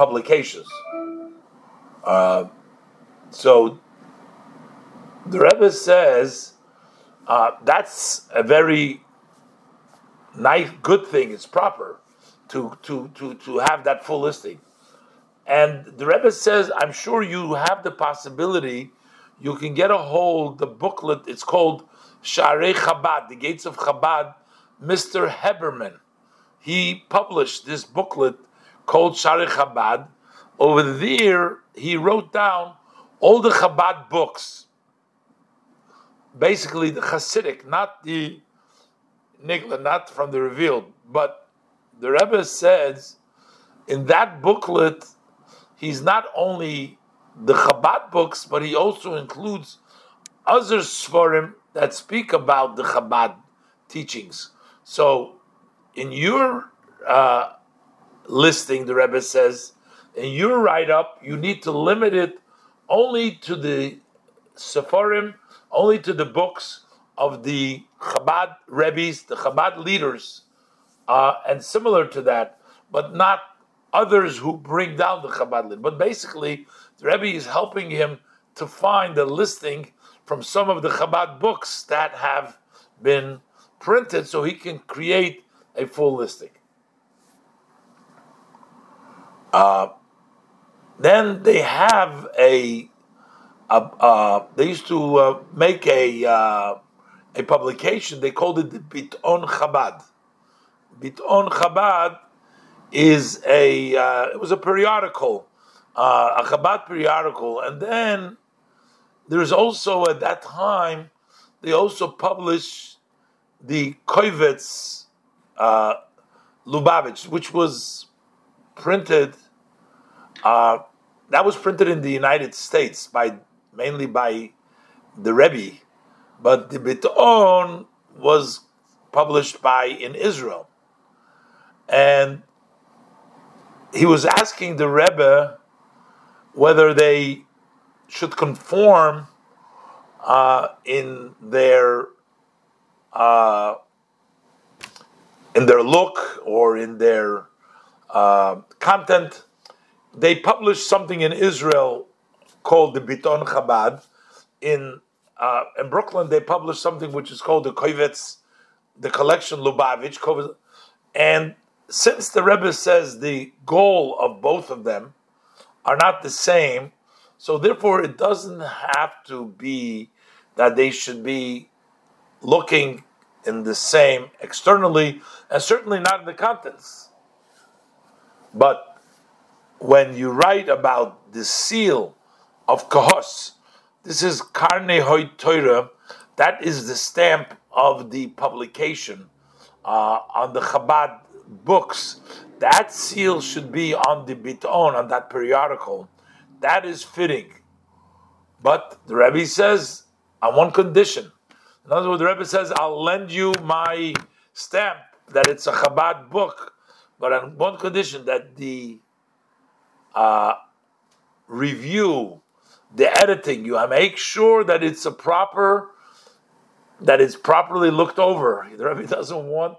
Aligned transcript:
publications. 0.00 0.66
Uh, 2.02 2.44
so 3.28 3.78
the 5.26 5.38
Rebbe 5.38 5.70
says 5.70 6.54
uh, 7.26 7.50
that's 7.64 8.26
a 8.34 8.42
very 8.42 9.02
nice, 10.34 10.70
good 10.82 11.06
thing. 11.06 11.32
It's 11.32 11.44
proper 11.44 12.00
to 12.48 12.78
to 12.86 13.10
to 13.16 13.34
to 13.44 13.58
have 13.58 13.84
that 13.84 14.02
full 14.06 14.20
listing. 14.20 14.58
And 15.46 15.84
the 15.98 16.06
Rebbe 16.06 16.32
says, 16.32 16.72
I'm 16.80 16.92
sure 16.92 17.22
you 17.22 17.42
have 17.66 17.82
the 17.82 17.90
possibility. 17.90 18.92
You 19.38 19.54
can 19.56 19.74
get 19.74 19.90
a 19.90 19.98
hold 19.98 20.58
the 20.58 20.66
booklet. 20.66 21.20
It's 21.26 21.44
called 21.44 21.78
Sharei 22.22 22.72
Chabad, 22.72 23.28
the 23.28 23.36
Gates 23.36 23.66
of 23.66 23.76
Chabad 23.76 24.34
Mr. 24.82 25.28
Habermann. 25.28 25.96
He 26.58 27.04
published 27.08 27.66
this 27.66 27.84
booklet 27.84 28.36
called 28.86 29.14
Sharei 29.14 29.46
Chabad. 29.46 30.08
Over 30.58 30.82
there, 30.82 31.58
he 31.74 31.96
wrote 31.96 32.32
down 32.32 32.74
all 33.18 33.40
the 33.40 33.50
Chabad 33.50 34.08
books, 34.08 34.66
basically 36.38 36.90
the 36.90 37.00
Hasidic, 37.00 37.66
not 37.66 38.02
the 38.04 38.40
Nigla, 39.44 39.82
not 39.82 40.10
from 40.10 40.30
the 40.30 40.40
revealed. 40.40 40.92
But 41.10 41.48
the 41.98 42.10
Rebbe 42.10 42.44
says 42.44 43.16
in 43.86 44.06
that 44.06 44.40
booklet, 44.42 45.04
he's 45.76 46.02
not 46.02 46.26
only 46.36 46.98
the 47.36 47.54
Chabad 47.54 48.10
books, 48.10 48.44
but 48.44 48.62
he 48.62 48.74
also 48.74 49.16
includes 49.16 49.78
other 50.46 50.78
Sepharim 50.78 51.54
that 51.74 51.94
speak 51.94 52.32
about 52.32 52.76
the 52.76 52.82
Chabad 52.82 53.36
teachings. 53.88 54.50
So, 54.84 55.36
in 55.94 56.12
your 56.12 56.72
uh, 57.06 57.52
listing, 58.30 58.86
the 58.86 58.94
Rebbe 58.94 59.20
says, 59.20 59.72
in 60.14 60.32
your 60.32 60.60
write 60.60 60.90
up, 60.90 61.20
you 61.22 61.36
need 61.36 61.62
to 61.62 61.70
limit 61.70 62.14
it 62.14 62.38
only 62.88 63.32
to 63.32 63.56
the 63.56 63.98
Sepharim, 64.56 65.34
only 65.70 65.98
to 65.98 66.12
the 66.12 66.24
books 66.24 66.86
of 67.16 67.42
the 67.42 67.84
Chabad 68.00 68.56
Rebbe's, 68.66 69.22
the 69.24 69.36
Chabad 69.36 69.84
leaders, 69.84 70.42
uh, 71.08 71.34
and 71.48 71.62
similar 71.62 72.06
to 72.06 72.22
that, 72.22 72.60
but 72.90 73.14
not 73.14 73.40
others 73.92 74.38
who 74.38 74.56
bring 74.56 74.96
down 74.96 75.22
the 75.22 75.28
Chabad 75.28 75.64
leader. 75.64 75.80
But 75.80 75.98
basically, 75.98 76.66
the 76.98 77.06
Rebbe 77.06 77.26
is 77.26 77.46
helping 77.46 77.90
him 77.90 78.18
to 78.54 78.66
find 78.66 79.16
a 79.18 79.24
listing 79.24 79.92
from 80.24 80.42
some 80.42 80.70
of 80.70 80.82
the 80.82 80.90
Chabad 80.90 81.40
books 81.40 81.82
that 81.84 82.14
have 82.14 82.58
been 83.02 83.40
printed 83.80 84.26
so 84.26 84.44
he 84.44 84.52
can 84.52 84.78
create 84.80 85.44
a 85.76 85.86
full 85.86 86.16
listing. 86.16 86.50
Uh, 89.52 89.88
then 90.98 91.42
they 91.42 91.60
have 91.60 92.28
a, 92.38 92.88
a 93.68 93.74
uh, 93.74 94.46
they 94.56 94.68
used 94.68 94.86
to 94.88 95.16
uh, 95.16 95.42
make 95.54 95.86
a 95.86 96.24
uh, 96.24 96.74
a 97.34 97.42
publication. 97.42 98.20
They 98.20 98.30
called 98.30 98.58
it 98.58 98.70
the 98.70 98.78
Biton 98.78 99.46
Chabad. 99.46 100.02
Biton 101.00 101.50
Chabad 101.50 102.18
is 102.92 103.42
a 103.46 103.96
uh, 103.96 104.24
it 104.26 104.40
was 104.40 104.50
a 104.50 104.56
periodical, 104.56 105.46
uh, 105.96 106.36
a 106.38 106.44
Chabad 106.44 106.86
periodical, 106.86 107.60
and 107.60 107.80
then 107.80 108.36
there's 109.28 109.52
also 109.52 110.06
at 110.06 110.20
that 110.20 110.42
time 110.42 111.10
they 111.62 111.72
also 111.72 112.08
published 112.08 112.98
the 113.62 113.94
Kovetz 114.06 115.06
Lubavitch, 116.66 117.26
which 117.26 117.52
was 117.52 118.06
printed, 118.80 119.36
uh, 120.42 120.78
that 121.28 121.44
was 121.44 121.56
printed 121.56 121.88
in 121.88 122.00
the 122.00 122.10
United 122.10 122.54
States 122.54 123.06
by 123.06 123.36
mainly 123.74 124.06
by 124.06 124.50
the 125.16 125.32
Rebbe, 125.34 125.76
but 126.42 126.70
the 126.70 126.78
Biton 126.78 127.86
was 128.18 128.60
published 129.12 129.60
by 129.60 129.84
in 129.84 130.14
Israel, 130.14 130.68
and 131.88 132.42
he 133.92 134.06
was 134.06 134.24
asking 134.24 134.76
the 134.76 134.88
Rebbe 134.88 135.58
whether 136.54 136.94
they 136.94 137.42
should 138.08 138.36
conform 138.36 139.28
uh, 140.24 140.68
in 140.84 141.34
their 141.40 142.06
uh, 143.12 143.74
in 145.54 145.66
their 145.66 145.82
look 145.82 146.40
or 146.44 146.76
in 146.76 146.98
their 146.98 147.49
uh, 148.12 148.56
content. 148.78 149.44
They 150.16 150.34
published 150.34 150.88
something 150.88 151.20
in 151.20 151.32
Israel 151.32 152.06
called 152.62 152.94
the 152.94 153.00
Biton 153.00 153.46
Chabad. 153.46 154.06
In 154.60 155.00
uh, 155.38 155.64
in 155.78 155.88
Brooklyn, 155.88 156.28
they 156.28 156.40
published 156.40 156.82
something 156.82 157.12
which 157.12 157.30
is 157.30 157.40
called 157.40 157.64
the 157.64 157.72
Kovetz, 157.72 158.36
the 158.98 159.10
collection 159.10 159.60
Lubavitch. 159.60 160.54
And 161.14 161.54
since 161.88 162.28
the 162.28 162.42
Rebbe 162.42 162.72
says 162.72 163.20
the 163.20 163.52
goal 163.64 164.18
of 164.18 164.40
both 164.40 164.70
of 164.70 164.84
them 164.84 165.14
are 165.84 165.96
not 165.96 166.22
the 166.22 166.30
same, 166.30 166.92
so 167.38 167.56
therefore 167.56 168.02
it 168.02 168.18
doesn't 168.18 168.60
have 168.60 169.24
to 169.26 169.46
be 169.56 170.10
that 170.56 170.76
they 170.76 170.90
should 170.90 171.22
be 171.22 171.70
looking 172.42 173.04
in 173.46 173.62
the 173.62 173.74
same 173.74 174.30
externally, 174.40 175.22
and 175.50 175.62
certainly 175.62 176.00
not 176.00 176.20
in 176.20 176.26
the 176.26 176.34
contents. 176.34 177.09
But 178.54 179.00
when 179.78 180.16
you 180.16 180.30
write 180.30 180.68
about 180.68 181.32
the 181.32 181.44
seal 181.44 182.16
of 182.68 182.88
Kehos, 182.88 183.52
this 184.02 184.22
is 184.22 184.42
Karnei 184.42 185.02
Hod 185.02 185.38
Torah. 185.38 185.90
That 186.36 186.64
is 186.64 186.88
the 186.88 186.96
stamp 186.96 187.54
of 187.70 188.10
the 188.10 188.28
publication 188.28 189.28
uh, 189.84 190.20
on 190.34 190.52
the 190.52 190.60
Chabad 190.60 191.20
books. 191.64 192.20
That 192.58 192.92
seal 192.92 193.40
should 193.40 193.72
be 193.72 193.94
on 193.94 194.26
the 194.26 194.34
biton, 194.34 194.94
on 194.94 195.08
that 195.08 195.30
periodical. 195.30 196.08
That 196.60 196.84
is 196.84 197.02
fitting. 197.02 197.52
But 198.62 199.00
the 199.06 199.16
Rebbe 199.16 199.46
says, 199.46 200.04
on 200.42 200.56
one 200.56 200.70
condition. 200.72 201.32
In 201.86 201.92
other 201.92 202.08
words, 202.08 202.20
the 202.20 202.26
Rebbe 202.26 202.44
says, 202.44 202.72
I'll 202.76 203.02
lend 203.02 203.32
you 203.32 203.54
my 203.62 204.14
stamp 204.52 204.98
that 205.28 205.48
it's 205.48 205.66
a 205.66 205.72
Chabad 205.72 206.30
book, 206.30 206.74
but 207.20 207.32
on 207.34 207.56
one 207.58 207.76
condition 207.76 208.24
that 208.24 208.56
the 208.56 208.98
uh, 210.14 210.54
review, 211.46 212.40
the 212.96 213.16
editing, 213.20 213.64
you 213.64 213.78
make 213.88 214.16
sure 214.16 214.64
that 214.64 214.82
it's 214.82 215.04
a 215.04 215.12
proper, 215.12 215.90
that 217.00 217.20
it's 217.20 217.36
properly 217.36 217.90
looked 217.90 218.18
over. 218.18 218.66
The 218.76 218.88
Rebbe 218.88 219.06
doesn't 219.06 219.44
want 219.44 219.76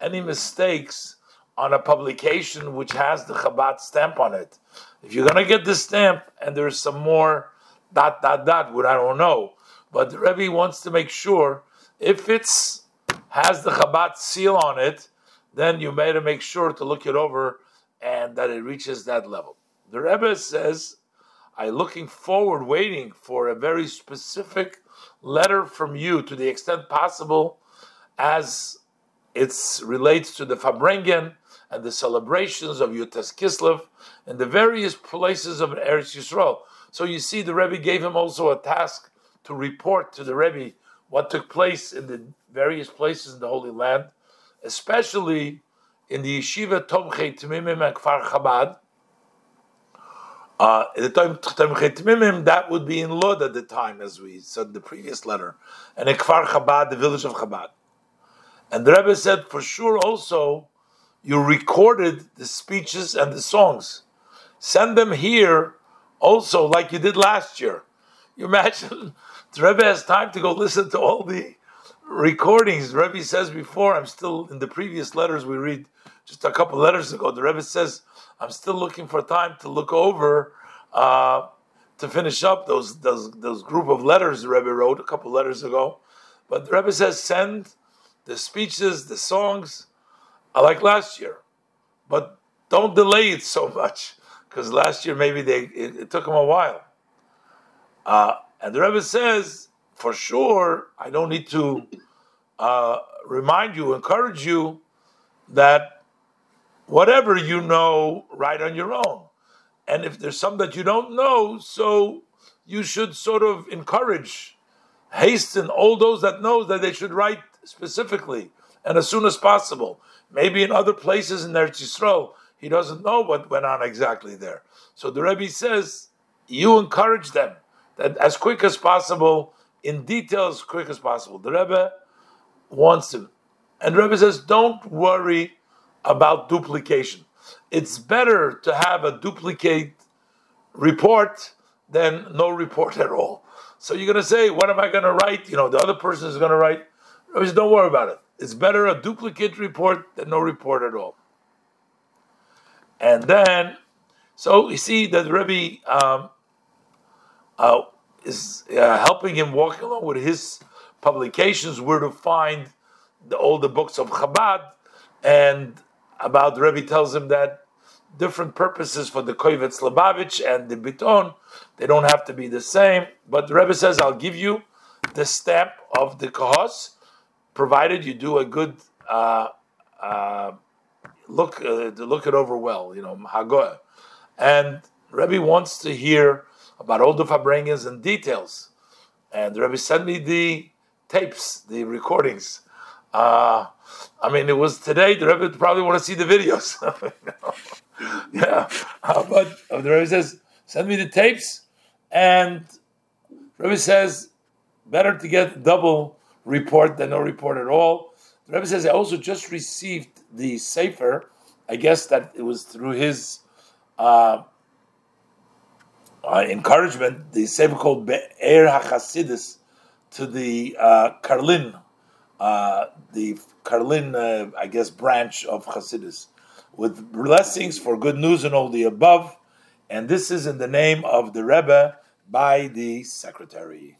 any 0.00 0.22
mistakes 0.22 1.16
on 1.58 1.74
a 1.74 1.78
publication 1.78 2.74
which 2.74 2.92
has 2.92 3.26
the 3.26 3.34
Chabad 3.34 3.78
stamp 3.78 4.18
on 4.18 4.32
it. 4.32 4.58
If 5.02 5.12
you're 5.12 5.26
going 5.26 5.44
to 5.44 5.48
get 5.48 5.66
the 5.66 5.74
stamp 5.74 6.22
and 6.40 6.56
there's 6.56 6.78
some 6.78 6.98
more 6.98 7.50
dot 7.92 8.22
dot 8.22 8.46
dot, 8.46 8.72
what 8.72 8.86
I 8.86 8.94
don't 8.94 9.18
know, 9.18 9.52
but 9.92 10.08
the 10.08 10.18
Rebbe 10.18 10.50
wants 10.50 10.80
to 10.82 10.90
make 10.90 11.10
sure 11.10 11.62
if 11.98 12.30
it's 12.30 12.84
has 13.28 13.62
the 13.62 13.70
Chabad 13.70 14.16
seal 14.16 14.56
on 14.56 14.78
it, 14.78 15.08
then 15.54 15.80
you 15.80 15.92
better 15.92 16.20
make 16.20 16.42
sure 16.42 16.72
to 16.72 16.84
look 16.84 17.06
it 17.06 17.16
over 17.16 17.60
and 18.00 18.36
that 18.36 18.50
it 18.50 18.62
reaches 18.62 19.04
that 19.04 19.28
level. 19.28 19.56
The 19.90 20.00
Rebbe 20.00 20.36
says, 20.36 20.96
I'm 21.58 21.74
looking 21.74 22.06
forward, 22.06 22.64
waiting 22.64 23.12
for 23.12 23.48
a 23.48 23.54
very 23.54 23.86
specific 23.86 24.78
letter 25.22 25.66
from 25.66 25.96
you 25.96 26.22
to 26.22 26.36
the 26.36 26.48
extent 26.48 26.88
possible 26.88 27.58
as 28.18 28.78
it 29.34 29.52
relates 29.84 30.34
to 30.36 30.44
the 30.44 30.56
Farbrengen 30.56 31.34
and 31.70 31.84
the 31.84 31.92
celebrations 31.92 32.80
of 32.80 32.90
Yud-Tes 32.90 33.32
Kislev 33.32 33.82
and 34.26 34.38
the 34.38 34.46
various 34.46 34.94
places 34.94 35.60
of 35.60 35.70
Eretz 35.70 36.16
Yisrael. 36.16 36.60
So 36.90 37.04
you 37.04 37.18
see, 37.18 37.42
the 37.42 37.54
Rebbe 37.54 37.78
gave 37.78 38.02
him 38.02 38.16
also 38.16 38.50
a 38.50 38.60
task 38.60 39.10
to 39.44 39.54
report 39.54 40.12
to 40.14 40.24
the 40.24 40.34
Rebbe 40.34 40.72
what 41.08 41.30
took 41.30 41.48
place 41.48 41.92
in 41.92 42.06
the 42.06 42.22
various 42.52 42.88
places 42.88 43.34
in 43.34 43.40
the 43.40 43.48
Holy 43.48 43.70
Land, 43.70 44.06
especially 44.64 45.62
in 46.08 46.22
the 46.22 46.40
Yeshiva 46.40 46.86
Tomchei 46.86 47.38
Tmimim 47.38 47.86
and 47.86 47.94
Kfar 47.94 48.22
Chabad. 48.22 48.78
Uh, 50.58 50.84
the 50.96 51.08
Tomchei 51.08 51.94
Tmimim, 51.94 52.44
that 52.44 52.70
would 52.70 52.86
be 52.86 53.00
in 53.00 53.10
Lod 53.10 53.42
at 53.42 53.54
the 53.54 53.62
time, 53.62 54.00
as 54.00 54.20
we 54.20 54.40
said 54.40 54.68
in 54.68 54.72
the 54.72 54.80
previous 54.80 55.24
letter, 55.24 55.56
and 55.96 56.08
in 56.08 56.16
Kfar 56.16 56.46
Chabad, 56.46 56.90
the 56.90 56.96
village 56.96 57.24
of 57.24 57.32
Chabad. 57.34 57.68
And 58.70 58.86
the 58.86 58.92
Rebbe 58.92 59.16
said, 59.16 59.46
for 59.48 59.60
sure 59.60 59.98
also, 59.98 60.68
you 61.22 61.42
recorded 61.42 62.24
the 62.36 62.46
speeches 62.46 63.14
and 63.14 63.32
the 63.32 63.42
songs. 63.42 64.02
Send 64.58 64.96
them 64.96 65.12
here 65.12 65.74
also, 66.18 66.66
like 66.66 66.92
you 66.92 66.98
did 66.98 67.16
last 67.16 67.60
year. 67.60 67.82
You 68.36 68.46
imagine 68.46 69.14
the 69.54 69.62
Rebbe 69.62 69.84
has 69.84 70.04
time 70.04 70.32
to 70.32 70.40
go 70.40 70.52
listen 70.52 70.90
to 70.90 70.98
all 70.98 71.24
the 71.24 71.54
recordings. 72.10 72.90
The 72.92 72.98
Rebbe 72.98 73.22
says 73.22 73.50
before, 73.50 73.94
I'm 73.94 74.06
still 74.06 74.48
in 74.50 74.58
the 74.58 74.66
previous 74.66 75.14
letters 75.14 75.46
we 75.46 75.56
read 75.56 75.86
just 76.26 76.44
a 76.44 76.50
couple 76.50 76.78
letters 76.78 77.12
ago. 77.12 77.30
The 77.30 77.42
Rebbe 77.42 77.62
says, 77.62 78.02
I'm 78.40 78.50
still 78.50 78.74
looking 78.74 79.06
for 79.06 79.22
time 79.22 79.56
to 79.60 79.68
look 79.68 79.92
over 79.92 80.52
uh, 80.92 81.46
to 81.98 82.08
finish 82.08 82.42
up 82.42 82.66
those, 82.66 83.00
those 83.00 83.30
those 83.30 83.62
group 83.62 83.88
of 83.88 84.02
letters 84.02 84.42
the 84.42 84.48
Rebbe 84.48 84.72
wrote 84.72 84.98
a 84.98 85.04
couple 85.04 85.30
letters 85.30 85.62
ago. 85.62 86.00
But 86.48 86.66
the 86.66 86.72
Rebbe 86.72 86.90
says, 86.90 87.20
send 87.20 87.74
the 88.24 88.36
speeches, 88.36 89.06
the 89.06 89.16
songs, 89.16 89.86
I 90.54 90.60
like 90.60 90.82
last 90.82 91.20
year, 91.20 91.38
but 92.08 92.38
don't 92.68 92.94
delay 92.94 93.30
it 93.30 93.42
so 93.42 93.68
much 93.68 94.14
because 94.48 94.72
last 94.72 95.06
year 95.06 95.14
maybe 95.14 95.42
they 95.42 95.62
it, 95.66 95.96
it 95.96 96.10
took 96.10 96.24
them 96.24 96.34
a 96.34 96.44
while. 96.44 96.82
Uh, 98.04 98.34
and 98.60 98.74
the 98.74 98.80
Rebbe 98.80 99.00
says, 99.00 99.68
for 100.00 100.14
sure, 100.14 100.86
I 100.98 101.10
don't 101.10 101.28
need 101.28 101.46
to 101.48 101.86
uh, 102.58 103.00
remind 103.26 103.76
you, 103.76 103.92
encourage 103.92 104.46
you 104.46 104.80
that 105.48 106.02
whatever 106.86 107.36
you 107.36 107.60
know, 107.60 108.24
write 108.32 108.62
on 108.62 108.74
your 108.74 108.94
own. 108.94 109.24
And 109.86 110.06
if 110.06 110.18
there's 110.18 110.38
some 110.38 110.56
that 110.56 110.74
you 110.74 110.82
don't 110.82 111.14
know, 111.14 111.58
so 111.58 112.22
you 112.64 112.82
should 112.82 113.14
sort 113.14 113.42
of 113.42 113.66
encourage, 113.70 114.56
hasten 115.12 115.68
all 115.68 115.98
those 115.98 116.22
that 116.22 116.40
know 116.40 116.64
that 116.64 116.80
they 116.80 116.92
should 116.92 117.12
write 117.12 117.40
specifically 117.64 118.50
and 118.84 118.96
as 118.96 119.06
soon 119.06 119.26
as 119.26 119.36
possible. 119.36 120.00
Maybe 120.32 120.62
in 120.62 120.72
other 120.72 120.94
places 120.94 121.44
in 121.44 121.52
Eretz 121.52 121.82
Yisrael, 121.82 122.32
he 122.56 122.70
doesn't 122.70 123.04
know 123.04 123.20
what 123.20 123.50
went 123.50 123.66
on 123.66 123.82
exactly 123.82 124.34
there. 124.34 124.62
So 124.94 125.10
the 125.10 125.22
Rebbe 125.22 125.48
says, 125.48 126.08
you 126.46 126.78
encourage 126.78 127.32
them 127.32 127.56
that 127.96 128.16
as 128.16 128.38
quick 128.38 128.64
as 128.64 128.78
possible, 128.78 129.52
in 129.82 130.04
detail 130.04 130.48
as 130.48 130.62
quick 130.62 130.88
as 130.88 130.98
possible. 130.98 131.38
The 131.38 131.52
Rebbe 131.52 131.92
wants 132.68 133.10
to. 133.12 133.30
And 133.80 133.96
Rebbe 133.96 134.16
says, 134.18 134.38
don't 134.38 134.84
worry 134.90 135.54
about 136.04 136.48
duplication. 136.48 137.24
It's 137.70 137.98
better 137.98 138.60
to 138.62 138.74
have 138.74 139.04
a 139.04 139.18
duplicate 139.18 139.94
report 140.74 141.54
than 141.88 142.26
no 142.34 142.48
report 142.50 142.98
at 142.98 143.10
all. 143.10 143.44
So 143.78 143.94
you're 143.94 144.06
going 144.06 144.22
to 144.22 144.22
say, 144.22 144.50
what 144.50 144.70
am 144.70 144.78
I 144.78 144.90
going 144.90 145.04
to 145.04 145.12
write? 145.12 145.48
You 145.48 145.56
know, 145.56 145.68
the 145.68 145.78
other 145.78 145.94
person 145.94 146.28
is 146.28 146.36
going 146.36 146.50
to 146.50 146.56
write. 146.56 146.84
Rebbe 147.28 147.46
says, 147.46 147.54
don't 147.54 147.72
worry 147.72 147.88
about 147.88 148.08
it. 148.08 148.18
It's 148.38 148.54
better 148.54 148.86
a 148.86 149.00
duplicate 149.00 149.58
report 149.58 150.14
than 150.16 150.30
no 150.30 150.38
report 150.38 150.82
at 150.82 150.94
all. 150.94 151.16
And 153.00 153.22
then, 153.24 153.76
so 154.36 154.68
you 154.68 154.76
see 154.76 155.06
that 155.06 155.30
Rebbe 155.30 155.78
um, 155.86 156.30
uh, 157.58 157.82
is 158.24 158.64
uh, 158.70 158.98
helping 158.98 159.34
him 159.34 159.52
walk 159.52 159.82
along 159.82 160.04
with 160.04 160.22
his 160.22 160.60
publications 161.00 161.80
where 161.80 161.98
to 161.98 162.10
find 162.10 162.68
the, 163.26 163.36
all 163.36 163.58
the 163.58 163.68
books 163.68 163.98
of 163.98 164.10
Chabad, 164.10 164.62
and 165.22 165.74
about 166.18 166.54
the 166.54 166.60
Rebbe 166.60 166.82
tells 166.82 167.14
him 167.14 167.28
that 167.28 167.64
different 168.18 168.54
purposes 168.54 169.08
for 169.08 169.22
the 169.22 169.34
Kovetz 169.34 169.80
Lubavitch 169.80 170.44
and 170.44 170.68
the 170.68 170.76
Biton, 170.76 171.34
they 171.76 171.86
don't 171.86 172.04
have 172.04 172.24
to 172.26 172.32
be 172.32 172.48
the 172.48 172.60
same. 172.60 173.06
But 173.28 173.48
the 173.48 173.54
Rebbe 173.54 173.74
says, 173.74 173.98
I'll 173.98 174.14
give 174.14 174.36
you 174.36 174.62
the 175.14 175.24
stamp 175.24 175.72
of 175.96 176.18
the 176.18 176.28
Kehos, 176.28 176.90
provided 177.54 178.04
you 178.04 178.14
do 178.14 178.38
a 178.38 178.44
good 178.44 178.76
uh, 179.08 179.48
uh, 180.00 180.52
look 181.28 181.60
uh, 181.64 181.90
look 181.96 182.26
it 182.26 182.34
over 182.34 182.56
well, 182.56 182.94
you 182.94 183.02
know, 183.02 183.16
Hagoah. 183.16 183.78
And 184.38 184.80
Rebbe 185.10 185.40
wants 185.40 185.78
to 185.78 185.94
hear 185.94 186.44
about 186.80 187.00
all 187.00 187.14
the 187.14 187.24
Farbrengens 187.24 187.86
and 187.86 188.02
details. 188.02 188.70
And 189.30 189.54
the 189.54 189.60
Rebbe 189.60 189.76
sent 189.76 190.06
me 190.06 190.18
the 190.18 190.70
tapes, 191.08 191.60
the 191.60 191.84
recordings. 191.84 192.62
Uh, 193.12 193.66
I 194.22 194.30
mean, 194.30 194.48
it 194.48 194.56
was 194.56 194.78
today. 194.78 195.14
The 195.14 195.26
Rebbe 195.26 195.50
probably 195.50 195.82
want 195.82 195.98
to 195.98 196.04
see 196.04 196.14
the 196.14 196.24
videos. 196.24 196.80
yeah, 198.32 198.68
uh, 199.02 199.22
but 199.28 199.58
uh, 199.70 199.80
the 199.80 199.90
Rebbe 199.90 200.06
says, 200.06 200.40
send 200.66 200.88
me 200.88 200.96
the 200.96 201.08
tapes. 201.08 201.62
And 202.10 202.64
Rebbe 203.58 203.76
says, 203.76 204.30
better 204.86 205.16
to 205.16 205.28
get 205.28 205.62
double 205.62 206.16
report 206.44 206.96
than 206.96 207.10
no 207.10 207.18
report 207.18 207.58
at 207.58 207.66
all. 207.66 208.14
The 208.46 208.54
Rebbe 208.54 208.66
says, 208.66 208.86
I 208.86 208.90
also 208.90 209.16
just 209.16 209.50
received 209.50 210.08
the 210.32 210.58
Sefer. 210.58 211.30
I 211.68 211.76
guess 211.76 212.06
that 212.06 212.32
it 212.34 212.42
was 212.42 212.64
through 212.64 212.92
his 212.92 213.40
uh, 213.98 214.42
uh, 216.30 216.42
encouragement, 216.42 217.32
the 217.32 217.46
Sefer 217.46 217.74
called 217.74 218.06
Be'er 218.06 218.66
HaChasidus 218.68 219.58
to 220.12 220.26
the 220.26 220.76
uh, 220.78 221.10
Karlin, 221.22 221.80
uh, 222.38 222.86
the 223.12 223.38
Karlin, 223.64 224.14
uh, 224.14 224.50
I 224.56 224.68
guess, 224.68 224.90
branch 224.90 225.44
of 225.44 225.66
Hasidus, 225.66 226.28
with 226.76 227.12
blessings 227.12 227.78
for 227.78 227.98
good 227.98 228.16
news 228.16 228.44
and 228.44 228.54
all 228.54 228.68
the 228.68 228.84
above. 228.84 229.36
And 229.88 230.08
this 230.08 230.30
is 230.30 230.46
in 230.46 230.58
the 230.58 230.68
name 230.68 231.04
of 231.04 231.32
the 231.32 231.44
Rebbe 231.44 231.98
by 232.30 232.68
the 232.68 233.02
secretary. 233.02 233.98